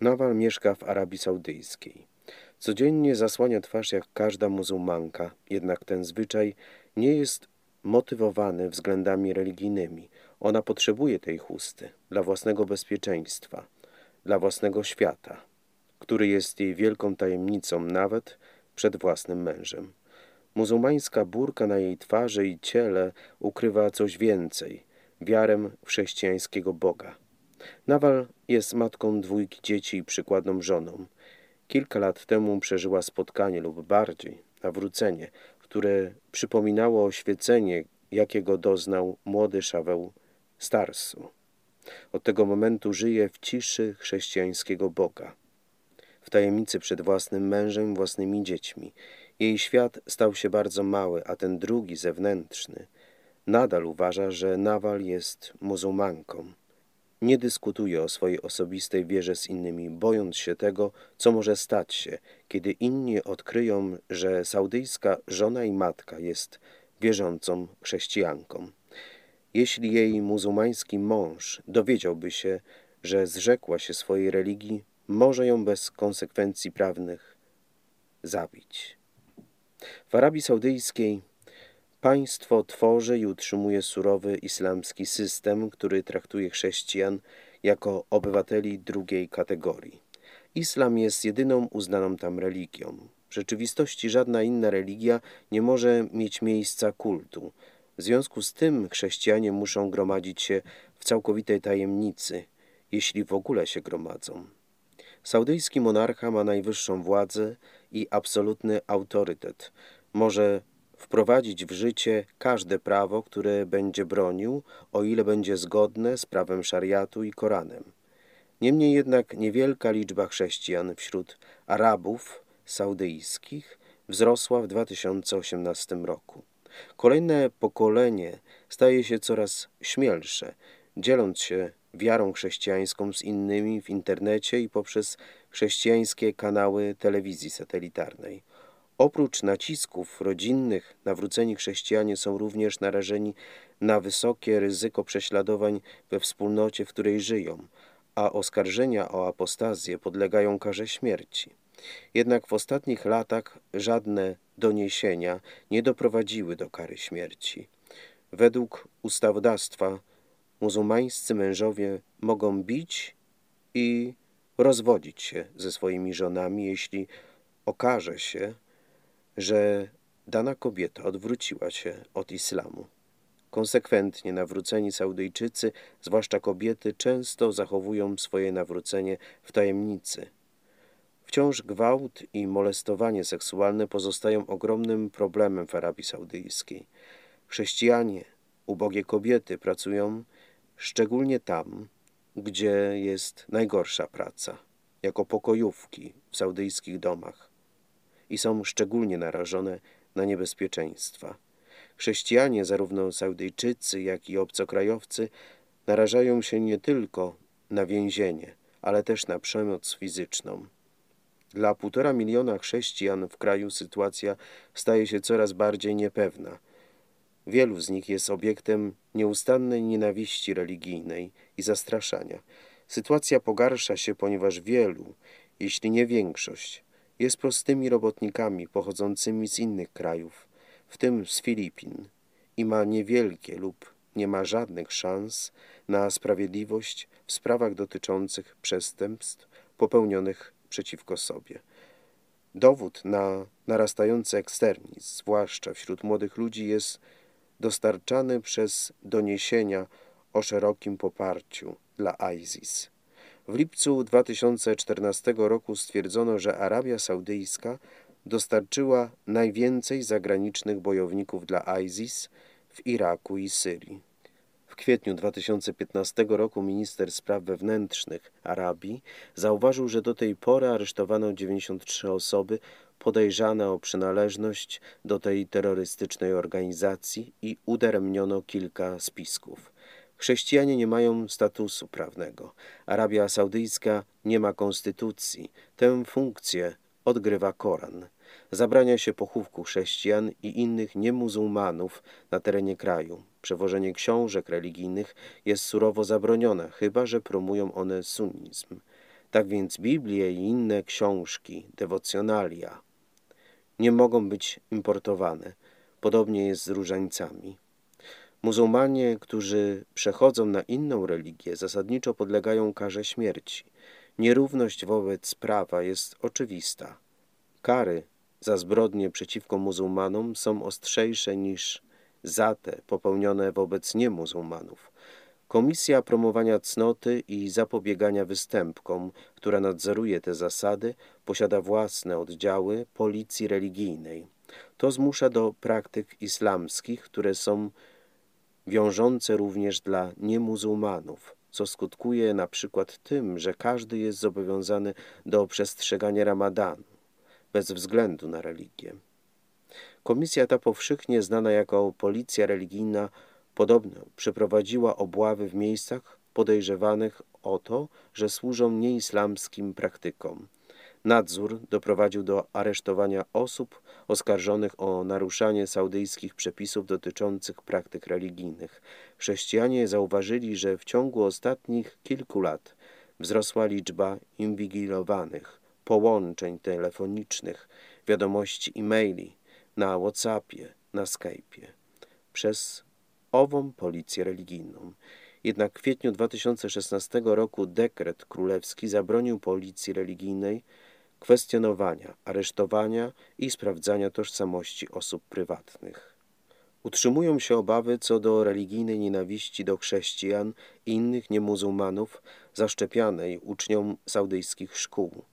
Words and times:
Nawal 0.00 0.34
mieszka 0.34 0.74
w 0.74 0.82
Arabii 0.82 1.18
Saudyjskiej. 1.18 2.06
Codziennie 2.58 3.14
zasłania 3.14 3.60
twarz 3.60 3.92
jak 3.92 4.04
każda 4.14 4.48
muzułmanka, 4.48 5.30
jednak 5.50 5.84
ten 5.84 6.04
zwyczaj 6.04 6.54
nie 6.96 7.16
jest 7.16 7.48
motywowany 7.82 8.70
względami 8.70 9.32
religijnymi. 9.32 10.08
Ona 10.40 10.62
potrzebuje 10.62 11.18
tej 11.18 11.38
chusty 11.38 11.88
dla 12.10 12.22
własnego 12.22 12.64
bezpieczeństwa, 12.64 13.66
dla 14.24 14.38
własnego 14.38 14.84
świata, 14.84 15.40
który 15.98 16.26
jest 16.26 16.60
jej 16.60 16.74
wielką 16.74 17.16
tajemnicą 17.16 17.80
nawet 17.80 18.38
przed 18.76 18.96
własnym 18.96 19.42
mężem. 19.42 19.92
Muzułmańska 20.54 21.24
burka 21.24 21.66
na 21.66 21.78
jej 21.78 21.98
twarzy 21.98 22.46
i 22.46 22.58
ciele 22.58 23.12
ukrywa 23.38 23.90
coś 23.90 24.18
więcej, 24.18 24.82
wiarę 25.20 25.70
chrześcijańskiego 25.86 26.72
Boga. 26.72 27.16
Nawal 27.86 28.26
jest 28.48 28.74
matką 28.74 29.20
dwójki 29.20 29.60
dzieci 29.62 29.96
i 29.96 30.04
przykładną 30.04 30.62
żoną. 30.62 31.06
Kilka 31.68 31.98
lat 31.98 32.26
temu 32.26 32.60
przeżyła 32.60 33.02
spotkanie 33.02 33.60
lub 33.60 33.86
bardziej 33.86 34.42
nawrócenie, 34.62 35.30
które 35.58 36.12
przypominało 36.32 37.04
oświecenie, 37.04 37.84
jakiego 38.10 38.58
doznał 38.58 39.16
młody 39.24 39.62
Szaweł 39.62 40.12
Starsu. 40.58 41.28
Od 42.12 42.22
tego 42.22 42.46
momentu 42.46 42.92
żyje 42.92 43.28
w 43.28 43.38
ciszy 43.38 43.94
chrześcijańskiego 43.98 44.90
Boga, 44.90 45.34
w 46.20 46.30
tajemnicy 46.30 46.78
przed 46.78 47.00
własnym 47.00 47.48
mężem, 47.48 47.94
własnymi 47.94 48.42
dziećmi. 48.42 48.92
Jej 49.38 49.58
świat 49.58 50.00
stał 50.08 50.34
się 50.34 50.50
bardzo 50.50 50.82
mały, 50.82 51.24
a 51.26 51.36
ten 51.36 51.58
drugi, 51.58 51.96
zewnętrzny, 51.96 52.86
nadal 53.46 53.86
uważa, 53.86 54.30
że 54.30 54.56
Nawal 54.56 55.02
jest 55.02 55.52
muzułmanką. 55.60 56.52
Nie 57.22 57.38
dyskutuje 57.38 58.02
o 58.02 58.08
swojej 58.08 58.42
osobistej 58.42 59.06
wierze 59.06 59.36
z 59.36 59.46
innymi, 59.46 59.90
bojąc 59.90 60.36
się 60.36 60.56
tego, 60.56 60.92
co 61.16 61.32
może 61.32 61.56
stać 61.56 61.94
się, 61.94 62.18
kiedy 62.48 62.70
inni 62.70 63.22
odkryją, 63.22 63.96
że 64.10 64.44
saudyjska 64.44 65.16
żona 65.28 65.64
i 65.64 65.72
matka 65.72 66.18
jest 66.18 66.60
wierzącą 67.00 67.68
chrześcijanką. 67.82 68.70
Jeśli 69.54 69.92
jej 69.92 70.22
muzułmański 70.22 70.98
mąż 70.98 71.62
dowiedziałby 71.68 72.30
się, 72.30 72.60
że 73.02 73.26
zrzekła 73.26 73.78
się 73.78 73.94
swojej 73.94 74.30
religii, 74.30 74.84
może 75.08 75.46
ją 75.46 75.64
bez 75.64 75.90
konsekwencji 75.90 76.72
prawnych 76.72 77.36
zabić. 78.22 78.98
W 80.08 80.14
Arabii 80.14 80.42
Saudyjskiej 80.42 81.22
Państwo 82.00 82.64
tworzy 82.64 83.18
i 83.18 83.26
utrzymuje 83.26 83.82
surowy 83.82 84.36
islamski 84.36 85.06
system, 85.06 85.70
który 85.70 86.02
traktuje 86.02 86.50
chrześcijan 86.50 87.20
jako 87.62 88.04
obywateli 88.10 88.78
drugiej 88.78 89.28
kategorii. 89.28 90.02
Islam 90.54 90.98
jest 90.98 91.24
jedyną 91.24 91.68
uznaną 91.70 92.16
tam 92.16 92.38
religią. 92.38 93.08
W 93.28 93.34
rzeczywistości 93.34 94.10
żadna 94.10 94.42
inna 94.42 94.70
religia 94.70 95.20
nie 95.52 95.62
może 95.62 96.06
mieć 96.12 96.42
miejsca 96.42 96.92
kultu. 96.92 97.52
W 97.98 98.02
związku 98.02 98.42
z 98.42 98.52
tym 98.52 98.88
chrześcijanie 98.88 99.52
muszą 99.52 99.90
gromadzić 99.90 100.42
się 100.42 100.62
w 100.98 101.04
całkowitej 101.04 101.60
tajemnicy, 101.60 102.44
jeśli 102.92 103.24
w 103.24 103.32
ogóle 103.32 103.66
się 103.66 103.80
gromadzą. 103.80 104.46
Saudyjski 105.22 105.80
monarcha 105.80 106.30
ma 106.30 106.44
najwyższą 106.44 107.02
władzę 107.02 107.56
i 107.92 108.06
absolutny 108.10 108.80
autorytet. 108.86 109.72
Może 110.12 110.62
wprowadzić 111.00 111.66
w 111.66 111.72
życie 111.72 112.24
każde 112.38 112.78
prawo, 112.78 113.22
które 113.22 113.66
będzie 113.66 114.04
bronił, 114.04 114.62
o 114.92 115.02
ile 115.02 115.24
będzie 115.24 115.56
zgodne 115.56 116.18
z 116.18 116.26
prawem 116.26 116.64
szariatu 116.64 117.24
i 117.24 117.32
Koranem. 117.32 117.84
Niemniej 118.60 118.92
jednak 118.92 119.36
niewielka 119.36 119.90
liczba 119.90 120.26
chrześcijan 120.26 120.94
wśród 120.96 121.38
Arabów 121.66 122.44
saudyjskich 122.64 123.78
wzrosła 124.08 124.62
w 124.62 124.66
2018 124.66 125.96
roku. 125.96 126.42
Kolejne 126.96 127.50
pokolenie 127.50 128.38
staje 128.68 129.04
się 129.04 129.18
coraz 129.18 129.68
śmielsze, 129.82 130.54
dzieląc 130.96 131.38
się 131.38 131.70
wiarą 131.94 132.32
chrześcijańską 132.32 133.12
z 133.12 133.22
innymi 133.22 133.82
w 133.82 133.90
internecie 133.90 134.60
i 134.60 134.68
poprzez 134.68 135.16
chrześcijańskie 135.50 136.32
kanały 136.34 136.94
telewizji 136.98 137.50
satelitarnej. 137.50 138.42
Oprócz 139.00 139.42
nacisków 139.42 140.20
rodzinnych, 140.20 140.96
nawróceni 141.04 141.56
chrześcijanie 141.56 142.16
są 142.16 142.38
również 142.38 142.80
narażeni 142.80 143.34
na 143.80 144.00
wysokie 144.00 144.60
ryzyko 144.60 145.04
prześladowań 145.04 145.80
we 146.10 146.20
wspólnocie, 146.20 146.84
w 146.84 146.88
której 146.88 147.20
żyją, 147.20 147.66
a 148.14 148.32
oskarżenia 148.32 149.12
o 149.12 149.28
apostazję 149.28 149.98
podlegają 149.98 150.58
karze 150.58 150.88
śmierci. 150.88 151.50
Jednak 152.14 152.46
w 152.46 152.52
ostatnich 152.52 153.04
latach 153.04 153.58
żadne 153.74 154.36
doniesienia 154.58 155.40
nie 155.70 155.82
doprowadziły 155.82 156.56
do 156.56 156.70
kary 156.70 156.96
śmierci. 156.96 157.68
Według 158.32 158.88
ustawodawstwa 159.02 159.98
muzułmańscy 160.60 161.34
mężowie 161.34 162.00
mogą 162.20 162.62
bić 162.62 163.16
i 163.74 164.14
rozwodzić 164.58 165.22
się 165.22 165.44
ze 165.56 165.72
swoimi 165.72 166.14
żonami, 166.14 166.66
jeśli 166.66 167.06
okaże 167.66 168.18
się, 168.18 168.54
że 169.36 169.88
dana 170.26 170.54
kobieta 170.54 171.02
odwróciła 171.02 171.70
się 171.70 172.04
od 172.14 172.32
islamu. 172.32 172.86
Konsekwentnie 173.50 174.32
nawróceni 174.32 174.92
Saudyjczycy, 174.92 175.72
zwłaszcza 176.02 176.40
kobiety, 176.40 176.94
często 176.94 177.52
zachowują 177.52 178.18
swoje 178.18 178.52
nawrócenie 178.52 179.18
w 179.42 179.52
tajemnicy. 179.52 180.26
Wciąż 181.24 181.62
gwałt 181.62 182.22
i 182.32 182.46
molestowanie 182.46 183.24
seksualne 183.24 183.88
pozostają 183.88 184.46
ogromnym 184.46 185.10
problemem 185.10 185.66
w 185.66 185.74
Arabii 185.74 186.04
Saudyjskiej. 186.04 186.86
Chrześcijanie, 187.46 188.24
ubogie 188.66 189.04
kobiety 189.04 189.58
pracują 189.58 190.24
szczególnie 190.76 191.40
tam, 191.40 191.88
gdzie 192.36 192.92
jest 192.94 193.46
najgorsza 193.48 194.06
praca, 194.06 194.58
jako 195.02 195.24
pokojówki 195.24 196.12
w 196.30 196.36
saudyjskich 196.36 196.98
domach 196.98 197.49
i 198.30 198.38
są 198.38 198.64
szczególnie 198.64 199.18
narażone 199.18 199.80
na 200.16 200.24
niebezpieczeństwa. 200.24 201.36
Chrześcijanie, 201.96 202.64
zarówno 202.64 203.12
Saudyjczycy, 203.12 204.02
jak 204.02 204.30
i 204.30 204.38
obcokrajowcy, 204.38 205.28
narażają 205.86 206.42
się 206.42 206.60
nie 206.60 206.78
tylko 206.78 207.36
na 207.70 207.86
więzienie, 207.86 208.54
ale 208.82 209.02
też 209.02 209.26
na 209.26 209.38
przemoc 209.38 209.94
fizyczną. 209.94 210.66
Dla 211.54 211.74
półtora 211.74 212.12
miliona 212.12 212.58
chrześcijan 212.58 213.28
w 213.28 213.36
kraju 213.36 213.70
sytuacja 213.70 214.36
staje 214.74 215.06
się 215.06 215.20
coraz 215.20 215.52
bardziej 215.52 215.94
niepewna. 215.94 216.58
Wielu 217.46 217.80
z 217.80 217.90
nich 217.90 218.08
jest 218.08 218.30
obiektem 218.30 218.94
nieustannej 219.14 219.82
nienawiści 219.82 220.54
religijnej 220.54 221.32
i 221.56 221.62
zastraszania. 221.62 222.42
Sytuacja 222.88 223.40
pogarsza 223.40 223.96
się, 223.96 224.14
ponieważ 224.14 224.60
wielu, 224.60 225.14
jeśli 225.60 225.90
nie 225.90 226.06
większość, 226.06 226.84
jest 227.20 227.36
prostymi 227.36 227.88
robotnikami 227.88 228.68
pochodzącymi 228.68 229.48
z 229.48 229.58
innych 229.58 229.92
krajów, 229.92 230.48
w 230.88 230.98
tym 230.98 231.26
z 231.26 231.42
Filipin 231.42 232.08
i 232.56 232.64
ma 232.64 232.84
niewielkie 232.84 233.56
lub 233.56 233.94
nie 234.16 234.28
ma 234.28 234.44
żadnych 234.44 234.92
szans 234.92 235.52
na 235.88 236.10
sprawiedliwość 236.10 237.08
w 237.26 237.32
sprawach 237.32 237.74
dotyczących 237.74 238.56
przestępstw 238.62 239.48
popełnionych 239.76 240.52
przeciwko 240.68 241.16
sobie. 241.16 241.60
Dowód 242.54 243.04
na 243.04 243.46
narastający 243.66 244.36
eksternizm, 244.36 245.00
zwłaszcza 245.00 245.74
wśród 245.74 246.04
młodych 246.04 246.36
ludzi, 246.36 246.66
jest 246.66 247.00
dostarczany 247.60 248.40
przez 248.40 248.92
doniesienia 249.02 249.86
o 250.32 250.42
szerokim 250.42 250.96
poparciu 250.96 251.76
dla 251.96 252.16
ISIS. 252.34 252.90
W 253.48 253.54
lipcu 253.54 254.04
2014 254.04 255.34
roku 255.36 255.76
stwierdzono, 255.76 256.38
że 256.38 256.58
Arabia 256.58 256.98
Saudyjska 256.98 257.78
dostarczyła 258.26 259.10
najwięcej 259.26 260.02
zagranicznych 260.02 260.80
bojowników 260.80 261.46
dla 261.46 261.80
ISIS 261.80 262.28
w 262.68 262.86
Iraku 262.86 263.38
i 263.38 263.48
Syrii. 263.48 264.00
W 264.66 264.76
kwietniu 264.76 265.14
2015 265.14 266.26
roku 266.28 266.62
minister 266.62 267.12
spraw 267.12 267.42
wewnętrznych 267.42 268.32
Arabii 268.44 269.02
zauważył, 269.34 269.88
że 269.88 270.02
do 270.02 270.14
tej 270.14 270.36
pory 270.36 270.68
aresztowano 270.68 271.32
93 271.32 272.12
osoby 272.12 272.58
podejrzane 272.98 273.70
o 273.70 273.78
przynależność 273.78 274.80
do 275.04 275.20
tej 275.20 275.46
terrorystycznej 275.46 276.32
organizacji 276.32 277.34
i 277.42 277.56
udaremniono 277.66 278.42
kilka 278.42 278.98
spisków. 278.98 279.72
Chrześcijanie 280.20 280.76
nie 280.76 280.86
mają 280.86 281.28
statusu 281.28 281.88
prawnego. 281.88 282.54
Arabia 282.86 283.28
Saudyjska 283.28 284.04
nie 284.24 284.40
ma 284.40 284.52
konstytucji. 284.52 285.52
Tę 285.76 286.04
funkcję 286.04 286.76
odgrywa 287.04 287.52
Koran. 287.52 288.08
Zabrania 288.50 288.98
się 288.98 289.12
pochówku 289.14 289.62
chrześcijan 289.62 290.30
i 290.42 290.60
innych 290.60 290.94
niemuzułmanów 290.94 292.02
na 292.30 292.40
terenie 292.40 292.76
kraju. 292.76 293.22
Przewożenie 293.42 293.92
książek 293.92 294.48
religijnych 294.48 295.14
jest 295.44 295.64
surowo 295.64 296.04
zabronione, 296.04 296.70
chyba 296.70 297.06
że 297.06 297.20
promują 297.20 297.74
one 297.74 298.02
sunnizm. 298.02 298.80
Tak 299.30 299.48
więc 299.48 299.78
Biblie 299.78 300.32
i 300.32 300.36
inne 300.36 300.82
książki, 300.82 301.66
dewocjonalia 301.76 302.80
nie 303.78 303.92
mogą 303.92 304.28
być 304.28 304.60
importowane. 304.70 305.52
Podobnie 306.00 306.46
jest 306.46 306.64
z 306.64 306.68
różańcami. 306.68 307.56
Muzułmanie, 308.42 309.16
którzy 309.20 309.84
przechodzą 309.94 310.46
na 310.46 310.62
inną 310.62 311.06
religię, 311.06 311.56
zasadniczo 311.56 312.14
podlegają 312.14 312.74
karze 312.74 313.04
śmierci. 313.04 313.64
Nierówność 314.18 314.84
wobec 314.84 315.34
prawa 315.34 315.82
jest 315.82 316.16
oczywista. 316.22 316.98
Kary 317.62 318.02
za 318.40 318.56
zbrodnie 318.56 319.10
przeciwko 319.10 319.58
muzułmanom 319.58 320.36
są 320.36 320.62
ostrzejsze 320.62 321.36
niż 321.36 321.82
za 322.22 322.54
te 322.54 322.82
popełnione 322.86 323.52
wobec 323.52 323.94
niemuzułmanów. 323.94 324.92
Komisja 325.48 326.02
Promowania 326.02 326.60
Cnoty 326.60 327.22
i 327.28 327.48
Zapobiegania 327.48 328.24
Występkom, 328.24 329.12
która 329.34 329.60
nadzoruje 329.60 330.20
te 330.20 330.34
zasady, 330.34 330.94
posiada 331.24 331.60
własne 331.60 332.18
oddziały 332.18 332.86
policji 332.94 333.48
religijnej. 333.48 334.26
To 334.76 334.90
zmusza 334.90 335.30
do 335.30 335.54
praktyk 335.60 336.22
islamskich, 336.22 337.02
które 337.02 337.34
są 337.34 337.70
wiążące 338.70 339.36
również 339.36 339.80
dla 339.80 340.12
niemuzułmanów, 340.16 341.36
co 341.50 341.66
skutkuje 341.66 342.34
na 342.34 342.46
przykład 342.46 342.98
tym, 342.98 343.38
że 343.38 343.54
każdy 343.54 343.98
jest 343.98 344.18
zobowiązany 344.18 344.94
do 345.26 345.46
przestrzegania 345.46 346.24
ramadanu, 346.24 346.82
bez 347.52 347.72
względu 347.72 348.28
na 348.28 348.42
religię. 348.42 348.94
Komisja 350.02 350.46
ta 350.46 350.58
powszechnie 350.58 351.22
znana 351.22 351.50
jako 351.50 351.92
policja 351.98 352.46
religijna 352.46 353.08
podobno 353.54 354.00
przeprowadziła 354.16 354.96
obławy 354.96 355.48
w 355.48 355.54
miejscach 355.54 356.18
podejrzewanych 356.34 357.22
o 357.42 357.58
to, 357.58 357.88
że 358.14 358.28
służą 358.28 358.70
nieislamskim 358.70 359.74
praktykom. 359.74 360.46
Nadzór 361.04 361.60
doprowadził 361.70 362.22
do 362.22 362.46
aresztowania 362.52 363.24
osób 363.32 363.82
oskarżonych 364.08 364.80
o 364.80 365.04
naruszanie 365.04 365.66
saudyjskich 365.66 366.34
przepisów 366.34 366.86
dotyczących 366.86 367.62
praktyk 367.62 368.06
religijnych. 368.06 368.82
Chrześcijanie 369.16 369.88
zauważyli, 369.88 370.56
że 370.56 370.78
w 370.78 370.84
ciągu 370.84 371.22
ostatnich 371.22 371.98
kilku 372.02 372.40
lat 372.40 372.76
wzrosła 373.20 373.66
liczba 373.66 374.18
inwigilowanych, 374.38 375.60
połączeń 375.84 376.58
telefonicznych, 376.58 377.68
wiadomości 378.06 378.72
e-maili, 378.76 379.36
na 379.76 379.98
Whatsappie, 379.98 380.74
na 380.92 381.04
Skype'ie 381.04 381.66
przez 382.32 382.84
ową 383.32 383.72
policję 383.72 384.24
religijną. 384.24 384.92
Jednak 385.44 385.78
w 385.78 385.82
kwietniu 385.82 386.12
2016 386.12 387.22
roku 387.24 387.66
dekret 387.66 388.24
królewski 388.24 388.88
zabronił 388.88 389.38
policji 389.38 389.92
religijnej 389.92 390.64
kwestionowania, 391.20 392.16
aresztowania 392.24 393.12
i 393.38 393.50
sprawdzania 393.50 394.10
tożsamości 394.10 394.90
osób 394.90 395.22
prywatnych. 395.28 396.16
Utrzymują 396.82 397.38
się 397.38 397.56
obawy 397.56 397.98
co 397.98 398.20
do 398.20 398.44
religijnej 398.44 398.98
nienawiści 398.98 399.64
do 399.64 399.76
chrześcijan 399.76 400.52
i 400.86 400.92
innych 400.92 401.30
niemuzułmanów 401.30 402.22
zaszczepianej 402.54 403.38
uczniom 403.38 403.96
saudyjskich 404.06 404.78
szkół. 404.78 405.24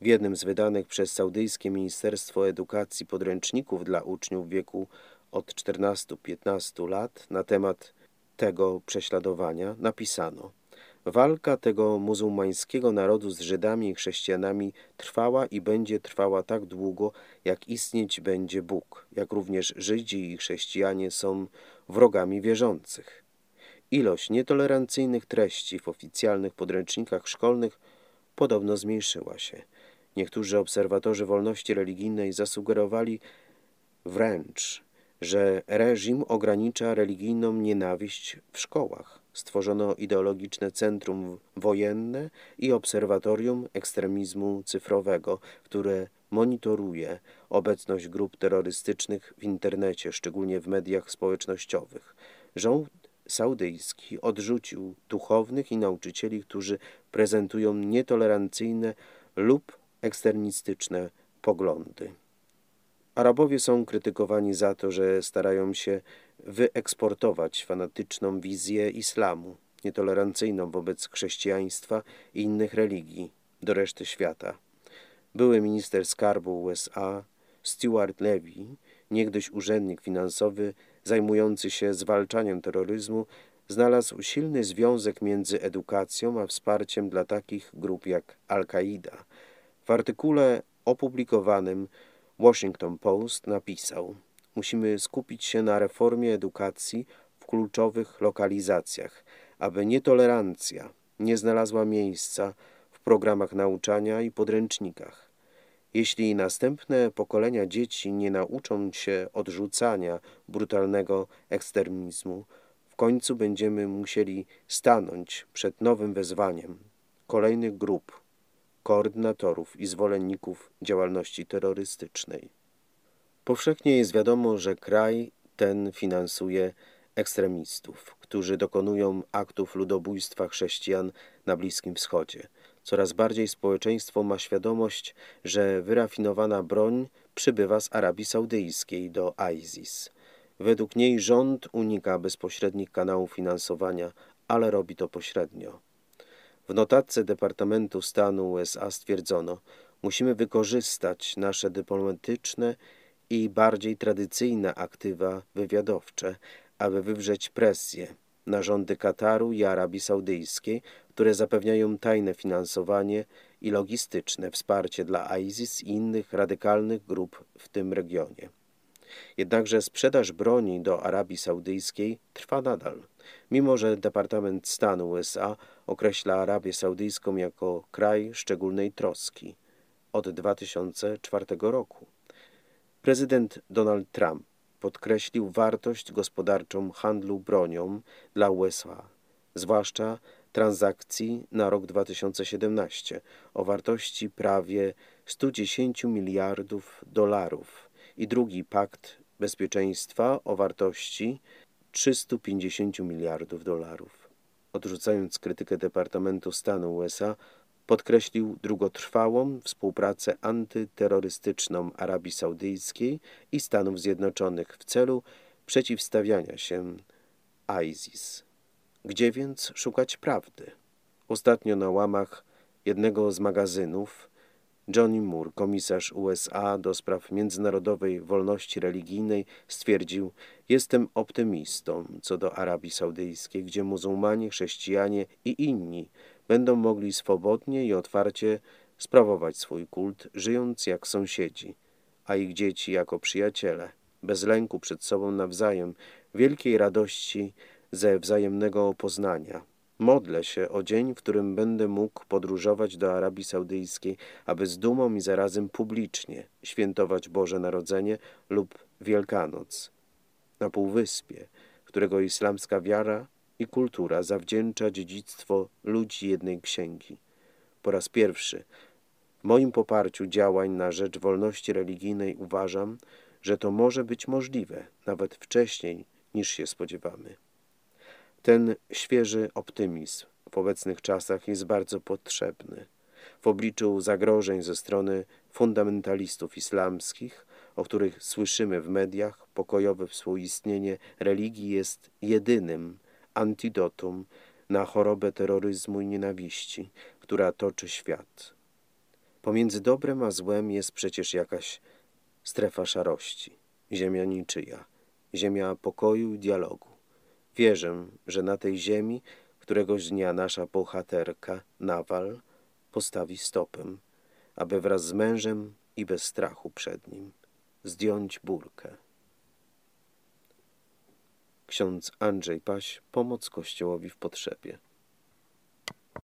W 0.00 0.06
jednym 0.06 0.36
z 0.36 0.44
wydanych 0.44 0.86
przez 0.86 1.12
saudyjskie 1.12 1.70
Ministerstwo 1.70 2.48
Edukacji 2.48 3.06
podręczników 3.06 3.84
dla 3.84 4.02
uczniów 4.02 4.48
wieku 4.48 4.86
od 5.32 5.54
14-15 5.54 6.88
lat 6.88 7.26
na 7.30 7.44
temat 7.44 7.94
tego 8.36 8.80
prześladowania 8.86 9.76
napisano 9.78 10.52
Walka 11.04 11.56
tego 11.56 11.98
muzułmańskiego 11.98 12.92
narodu 12.92 13.30
z 13.30 13.40
Żydami 13.40 13.90
i 13.90 13.94
chrześcijanami 13.94 14.72
trwała 14.96 15.46
i 15.46 15.60
będzie 15.60 16.00
trwała 16.00 16.42
tak 16.42 16.64
długo, 16.64 17.12
jak 17.44 17.68
istnieć 17.68 18.20
będzie 18.20 18.62
Bóg, 18.62 19.06
jak 19.12 19.32
również 19.32 19.74
Żydzi 19.76 20.30
i 20.30 20.36
chrześcijanie 20.36 21.10
są 21.10 21.46
wrogami 21.88 22.40
wierzących. 22.40 23.24
Ilość 23.90 24.30
nietolerancyjnych 24.30 25.26
treści 25.26 25.78
w 25.78 25.88
oficjalnych 25.88 26.54
podręcznikach 26.54 27.28
szkolnych 27.28 27.78
podobno 28.36 28.76
zmniejszyła 28.76 29.38
się. 29.38 29.62
Niektórzy 30.16 30.58
obserwatorzy 30.58 31.26
wolności 31.26 31.74
religijnej 31.74 32.32
zasugerowali 32.32 33.20
wręcz, 34.04 34.84
że 35.20 35.62
reżim 35.66 36.24
ogranicza 36.28 36.94
religijną 36.94 37.52
nienawiść 37.52 38.36
w 38.52 38.58
szkołach. 38.58 39.21
Stworzono 39.32 39.94
ideologiczne 39.94 40.70
centrum 40.70 41.38
wojenne 41.56 42.30
i 42.58 42.72
obserwatorium 42.72 43.68
ekstremizmu 43.72 44.62
cyfrowego, 44.62 45.38
które 45.64 46.06
monitoruje 46.30 47.20
obecność 47.50 48.08
grup 48.08 48.36
terrorystycznych 48.36 49.34
w 49.38 49.42
internecie, 49.42 50.12
szczególnie 50.12 50.60
w 50.60 50.66
mediach 50.66 51.10
społecznościowych. 51.10 52.16
Rząd 52.56 52.88
saudyjski 53.28 54.20
odrzucił 54.20 54.94
duchownych 55.08 55.72
i 55.72 55.76
nauczycieli, 55.76 56.42
którzy 56.42 56.78
prezentują 57.10 57.74
nietolerancyjne 57.74 58.94
lub 59.36 59.78
eksternistyczne 60.02 61.10
poglądy. 61.42 62.21
Arabowie 63.14 63.58
są 63.58 63.84
krytykowani 63.84 64.54
za 64.54 64.74
to, 64.74 64.90
że 64.90 65.22
starają 65.22 65.74
się 65.74 66.00
wyeksportować 66.38 67.64
fanatyczną 67.64 68.40
wizję 68.40 68.90
islamu, 68.90 69.56
nietolerancyjną 69.84 70.70
wobec 70.70 71.08
chrześcijaństwa 71.08 72.02
i 72.34 72.42
innych 72.42 72.74
religii, 72.74 73.32
do 73.62 73.74
reszty 73.74 74.06
świata. 74.06 74.58
Były 75.34 75.60
minister 75.60 76.06
skarbu 76.06 76.62
USA 76.62 77.24
Stuart 77.62 78.20
Levy, 78.20 78.76
niegdyś 79.10 79.50
urzędnik 79.50 80.00
finansowy 80.00 80.74
zajmujący 81.04 81.70
się 81.70 81.94
zwalczaniem 81.94 82.62
terroryzmu, 82.62 83.26
znalazł 83.68 84.22
silny 84.22 84.64
związek 84.64 85.22
między 85.22 85.62
edukacją 85.62 86.40
a 86.40 86.46
wsparciem 86.46 87.08
dla 87.08 87.24
takich 87.24 87.70
grup 87.74 88.06
jak 88.06 88.36
Al-Kaida. 88.48 89.24
W 89.84 89.90
artykule 89.90 90.62
opublikowanym 90.84 91.88
Washington 92.42 92.98
Post 92.98 93.46
napisał 93.46 94.16
Musimy 94.54 94.98
skupić 94.98 95.44
się 95.44 95.62
na 95.62 95.78
reformie 95.78 96.34
edukacji 96.34 97.06
w 97.40 97.46
kluczowych 97.46 98.20
lokalizacjach, 98.20 99.24
aby 99.58 99.86
nietolerancja 99.86 100.92
nie 101.18 101.36
znalazła 101.36 101.84
miejsca 101.84 102.54
w 102.90 103.00
programach 103.00 103.52
nauczania 103.52 104.20
i 104.20 104.30
podręcznikach. 104.30 105.30
Jeśli 105.94 106.34
następne 106.34 107.10
pokolenia 107.10 107.66
dzieci 107.66 108.12
nie 108.12 108.30
nauczą 108.30 108.92
się 108.92 109.28
odrzucania 109.32 110.20
brutalnego 110.48 111.28
ekstremizmu, 111.50 112.44
w 112.88 112.96
końcu 112.96 113.36
będziemy 113.36 113.88
musieli 113.88 114.46
stanąć 114.68 115.46
przed 115.52 115.80
nowym 115.80 116.14
wezwaniem 116.14 116.78
kolejnych 117.26 117.78
grup 117.78 118.21
koordynatorów 118.82 119.80
i 119.80 119.86
zwolenników 119.86 120.72
działalności 120.82 121.46
terrorystycznej. 121.46 122.48
Powszechnie 123.44 123.98
jest 123.98 124.12
wiadomo, 124.12 124.58
że 124.58 124.74
kraj 124.74 125.32
ten 125.56 125.92
finansuje 125.92 126.72
ekstremistów, 127.14 128.16
którzy 128.20 128.56
dokonują 128.56 129.22
aktów 129.32 129.74
ludobójstwa 129.74 130.48
chrześcijan 130.48 131.12
na 131.46 131.56
Bliskim 131.56 131.94
Wschodzie. 131.94 132.48
Coraz 132.82 133.12
bardziej 133.12 133.48
społeczeństwo 133.48 134.22
ma 134.22 134.38
świadomość, 134.38 135.14
że 135.44 135.82
wyrafinowana 135.82 136.62
broń 136.62 137.08
przybywa 137.34 137.80
z 137.80 137.88
Arabii 137.94 138.24
Saudyjskiej 138.24 139.10
do 139.10 139.34
ISIS. 139.54 140.10
Według 140.60 140.96
niej 140.96 141.20
rząd 141.20 141.68
unika 141.72 142.18
bezpośrednich 142.18 142.90
kanałów 142.90 143.32
finansowania, 143.32 144.12
ale 144.48 144.70
robi 144.70 144.96
to 144.96 145.08
pośrednio. 145.08 145.80
W 146.68 146.74
notatce 146.74 147.24
Departamentu 147.24 148.02
Stanu 148.02 148.52
USA 148.52 148.90
stwierdzono, 148.90 149.58
musimy 150.02 150.34
wykorzystać 150.34 151.36
nasze 151.36 151.70
dyplomatyczne 151.70 152.76
i 153.30 153.48
bardziej 153.48 153.96
tradycyjne 153.96 154.74
aktywa 154.74 155.42
wywiadowcze, 155.54 156.36
aby 156.78 157.02
wywrzeć 157.02 157.48
presję 157.48 158.14
na 158.46 158.62
rządy 158.62 158.96
Kataru 158.96 159.52
i 159.52 159.64
Arabii 159.64 160.00
Saudyjskiej, 160.00 160.82
które 161.08 161.34
zapewniają 161.34 161.98
tajne 161.98 162.34
finansowanie 162.34 163.24
i 163.60 163.70
logistyczne 163.70 164.50
wsparcie 164.50 165.04
dla 165.04 165.38
ISIS 165.38 165.82
i 165.82 165.88
innych 165.88 166.32
radykalnych 166.32 167.06
grup 167.06 167.44
w 167.58 167.68
tym 167.68 167.92
regionie. 167.92 168.48
Jednakże 169.36 169.82
sprzedaż 169.82 170.32
broni 170.32 170.80
do 170.80 171.02
Arabii 171.02 171.36
Saudyjskiej 171.36 172.18
trwa 172.32 172.62
nadal, 172.62 173.02
mimo 173.50 173.76
że 173.76 173.96
Departament 173.96 174.68
Stanu 174.68 175.10
USA 175.10 175.56
określa 175.86 176.34
Arabię 176.34 176.72
Saudyjską 176.72 177.36
jako 177.36 177.84
kraj 177.90 178.30
szczególnej 178.34 178.92
troski 178.92 179.56
od 180.12 180.28
2004 180.28 181.46
roku. 181.60 182.06
Prezydent 183.02 183.58
Donald 183.70 184.12
Trump 184.12 184.42
podkreślił 184.80 185.50
wartość 185.50 186.12
gospodarczą 186.12 186.90
handlu 186.90 187.38
bronią 187.38 188.00
dla 188.34 188.50
USA, 188.50 189.02
zwłaszcza 189.54 190.18
transakcji 190.52 191.46
na 191.52 191.70
rok 191.70 191.86
2017 191.86 193.20
o 193.54 193.64
wartości 193.64 194.30
prawie 194.30 194.94
110 195.26 196.04
miliardów 196.04 197.04
dolarów 197.06 197.90
i 198.16 198.28
drugi 198.28 198.64
pakt 198.64 199.18
bezpieczeństwa 199.40 200.40
o 200.44 200.56
wartości 200.56 201.40
350 201.92 202.98
miliardów 202.98 203.64
dolarów. 203.64 204.21
Odrzucając 204.72 205.38
krytykę 205.38 205.78
Departamentu 205.78 206.52
Stanu 206.52 206.96
USA, 206.96 207.36
podkreślił 207.86 208.58
długotrwałą 208.62 209.60
współpracę 209.64 210.36
antyterrorystyczną 210.40 211.90
Arabii 211.96 212.32
Saudyjskiej 212.32 213.20
i 213.52 213.60
Stanów 213.60 214.00
Zjednoczonych 214.00 214.76
w 214.78 214.84
celu 214.84 215.22
przeciwstawiania 215.66 216.58
się 216.58 216.96
ISIS. 217.84 218.44
Gdzie 219.04 219.32
więc 219.32 219.72
szukać 219.74 220.16
prawdy? 220.16 220.70
Ostatnio 221.28 221.76
na 221.76 221.90
łamach 221.90 222.44
jednego 222.84 223.32
z 223.32 223.40
magazynów 223.40 224.28
Johnny 224.96 225.20
Moore, 225.20 225.50
komisarz 225.54 226.12
USA 226.12 226.78
do 226.78 226.94
spraw 226.94 227.32
międzynarodowej 227.32 228.20
wolności 228.20 228.80
religijnej, 228.80 229.46
stwierdził: 229.68 230.32
Jestem 230.72 231.08
optymistą 231.14 232.04
co 232.22 232.38
do 232.38 232.58
Arabii 232.58 232.90
Saudyjskiej, 232.90 233.64
gdzie 233.64 233.84
muzułmanie, 233.84 234.50
chrześcijanie 234.50 235.26
i 235.44 235.64
inni 235.64 236.08
będą 236.48 236.76
mogli 236.76 237.12
swobodnie 237.12 237.86
i 237.86 237.94
otwarcie 237.94 238.60
sprawować 238.98 239.56
swój 239.56 239.86
kult, 239.86 240.28
żyjąc 240.34 240.86
jak 240.86 241.06
sąsiedzi, 241.06 241.74
a 242.24 242.36
ich 242.36 242.52
dzieci 242.54 242.92
jako 242.92 243.18
przyjaciele, 243.18 243.92
bez 244.22 244.42
lęku 244.44 244.80
przed 244.80 245.04
sobą 245.04 245.32
nawzajem, 245.32 245.94
wielkiej 246.34 246.78
radości 246.78 247.54
ze 247.92 248.18
wzajemnego 248.18 248.94
poznania. 248.94 249.62
Modlę 249.98 250.44
się 250.44 250.68
o 250.68 250.82
dzień, 250.82 251.14
w 251.14 251.18
którym 251.18 251.54
będę 251.54 251.88
mógł 251.88 252.24
podróżować 252.28 252.96
do 252.96 253.12
Arabii 253.12 253.44
Saudyjskiej, 253.44 254.16
aby 254.46 254.66
z 254.66 254.78
dumą 254.78 255.14
i 255.14 255.20
zarazem 255.20 255.68
publicznie 255.68 256.46
świętować 256.62 257.28
Boże 257.28 257.58
Narodzenie 257.58 258.18
lub 258.50 258.78
Wielkanoc 259.00 259.92
na 260.62 260.70
Półwyspie, 260.70 261.46
którego 261.84 262.20
islamska 262.20 262.80
wiara 262.80 263.26
i 263.58 263.66
kultura 263.66 264.22
zawdzięcza 264.22 264.90
dziedzictwo 264.90 265.68
ludzi 265.84 266.28
jednej 266.28 266.60
księgi. 266.60 267.16
Po 267.82 267.90
raz 267.90 268.08
pierwszy 268.08 268.64
w 269.40 269.44
moim 269.44 269.72
poparciu 269.72 270.26
działań 270.26 270.70
na 270.70 270.92
rzecz 270.92 271.18
wolności 271.18 271.72
religijnej 271.72 272.36
uważam, 272.36 272.98
że 273.42 273.58
to 273.58 273.70
może 273.70 274.04
być 274.04 274.28
możliwe 274.28 274.86
nawet 275.06 275.34
wcześniej 275.34 276.04
niż 276.34 276.48
się 276.48 276.66
spodziewamy. 276.66 277.36
Ten 278.42 278.74
świeży 278.92 279.50
optymizm 279.54 280.26
w 280.50 280.58
obecnych 280.58 281.02
czasach 281.02 281.48
jest 281.48 281.64
bardzo 281.64 282.00
potrzebny. 282.00 282.86
W 283.40 283.46
obliczu 283.46 284.00
zagrożeń 284.00 284.62
ze 284.62 284.76
strony 284.76 285.24
fundamentalistów 285.52 286.56
islamskich, 286.56 287.46
o 287.76 287.84
których 287.84 288.22
słyszymy 288.22 288.80
w 288.80 288.88
mediach, 288.88 289.41
pokojowe 289.54 290.06
współistnienie 290.06 290.98
religii 291.20 291.70
jest 291.70 292.10
jedynym 292.22 292.98
antidotum 293.34 294.24
na 294.68 294.84
chorobę 294.84 295.32
terroryzmu 295.32 296.00
i 296.00 296.06
nienawiści, 296.06 296.90
która 297.20 297.52
toczy 297.52 297.88
świat. 297.88 298.54
Pomiędzy 299.42 299.80
dobrem 299.80 300.22
a 300.22 300.30
złem 300.30 300.70
jest 300.70 300.92
przecież 300.92 301.34
jakaś 301.34 301.80
strefa 302.42 302.86
szarości, 302.86 303.58
ziemia 303.92 304.24
niczyja, 304.24 304.84
ziemia 305.34 305.76
pokoju 305.76 306.34
i 306.34 306.38
dialogu. 306.38 306.88
Wierzę, 307.56 308.06
że 308.26 308.42
na 308.42 308.56
tej 308.56 308.78
ziemi 308.78 309.22
któregoś 309.58 310.08
dnia 310.08 310.32
nasza 310.32 310.66
bohaterka, 310.66 311.60
Nawal, 311.80 312.40
postawi 312.92 313.38
stopę, 313.38 313.84
aby 314.56 314.80
wraz 314.80 315.04
z 315.04 315.12
mężem 315.12 315.74
i 315.96 316.06
bez 316.06 316.22
strachu 316.22 316.70
przed 316.70 317.08
nim 317.08 317.32
zdjąć 317.84 318.40
burkę. 318.44 318.96
Ksiądz 321.72 322.12
Andrzej 322.18 322.60
Paś, 322.60 323.02
Pomoc 323.10 323.50
Kościołowi 323.50 324.10
w 324.10 324.16
potrzebie. 324.16 324.78